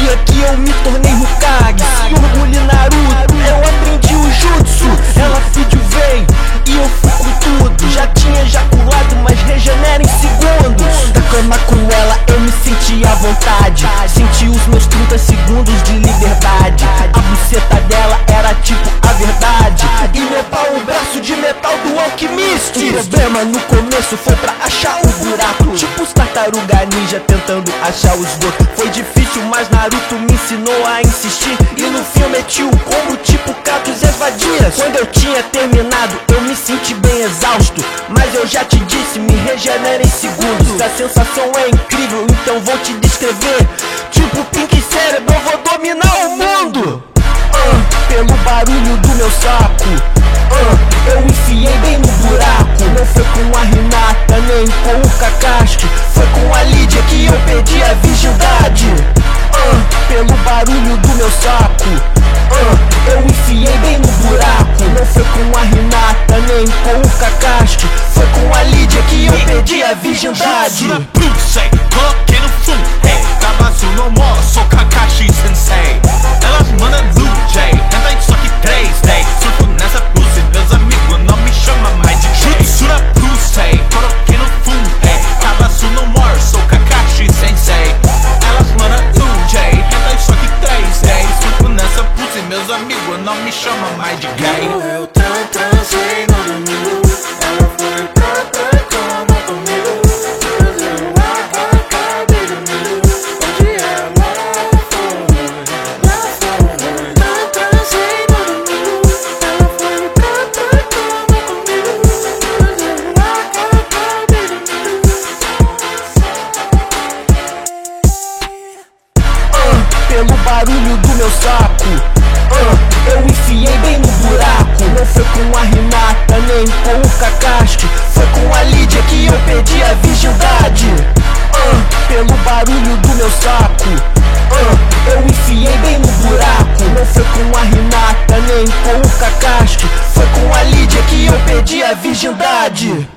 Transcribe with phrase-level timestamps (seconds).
[0.00, 4.86] dia que eu me tornei Hokage orgulho Naruto, eu aprendi o Jutsu.
[5.18, 6.26] Ela vídeo vem
[6.66, 7.90] e eu fico tudo.
[7.90, 11.12] Já tinha ejaculado, mas regenera em segundos.
[11.12, 13.86] Da cama com ela eu me senti à vontade.
[14.08, 16.84] Senti os meus 30 segundos de liberdade.
[17.12, 18.95] A buceta dela era tipo
[22.06, 25.76] metal do alquimista O problema no começo foi pra achar o buraco.
[25.76, 31.02] Tipo os tartaruga ninja tentando achar o esgoto Foi difícil, mas Naruto me ensinou a
[31.02, 31.56] insistir.
[31.76, 36.18] E no fim meti o combo tipo Kratos e as vadias Quando eu tinha terminado,
[36.32, 37.84] eu me senti bem exausto.
[38.08, 40.80] Mas eu já te disse, me regenera em segundos.
[40.80, 43.68] A sensação é incrível, então vou te descrever.
[44.10, 46.35] Tipo Pink Cérebro, eu vou dominar o mundo
[56.46, 58.86] com a Lídia que eu perdi a virgindade.
[59.52, 61.84] Ah, Pelo barulho do meu saco.
[62.52, 64.84] Ah, Eu enfiei bem no buraco.
[64.96, 67.88] Não foi com a Renata, nem com o Kakashi.
[68.14, 70.86] Foi com a Lídia que eu perdi a virgindade.
[71.12, 71.60] Bruce,
[71.92, 74.42] coloquei no full, hey Cabaço no more,
[93.66, 94.68] chamam mais de gay.
[94.96, 97.02] Eu tran transei no domingo
[97.42, 98.34] Ela foi pra
[98.90, 100.02] cama comigo
[101.52, 103.10] a cabe domingo
[103.42, 104.12] Onde ela
[104.90, 105.14] foi
[107.50, 109.08] transei no domingo
[109.42, 110.34] Ela foi pra
[110.94, 111.94] cama comigo
[112.58, 113.20] Fazendo a
[113.52, 114.40] cabe
[119.52, 119.78] Ah,
[120.08, 122.15] Pelo barulho do meu saco
[122.50, 124.84] uh, eu enfiei bem no buraco.
[124.96, 127.86] Não foi com a Renata, nem com o Cacasco.
[128.12, 130.86] Foi com a Lídia que eu perdi a virgindade.
[130.86, 133.88] Uh, Pelo barulho do meu saco.
[133.88, 136.84] Uh, Eu enfiei bem no buraco.
[136.96, 139.86] Não foi com a Renata, nem com o Cacasco.
[140.14, 143.15] Foi com a Lídia que eu perdi a virgindade.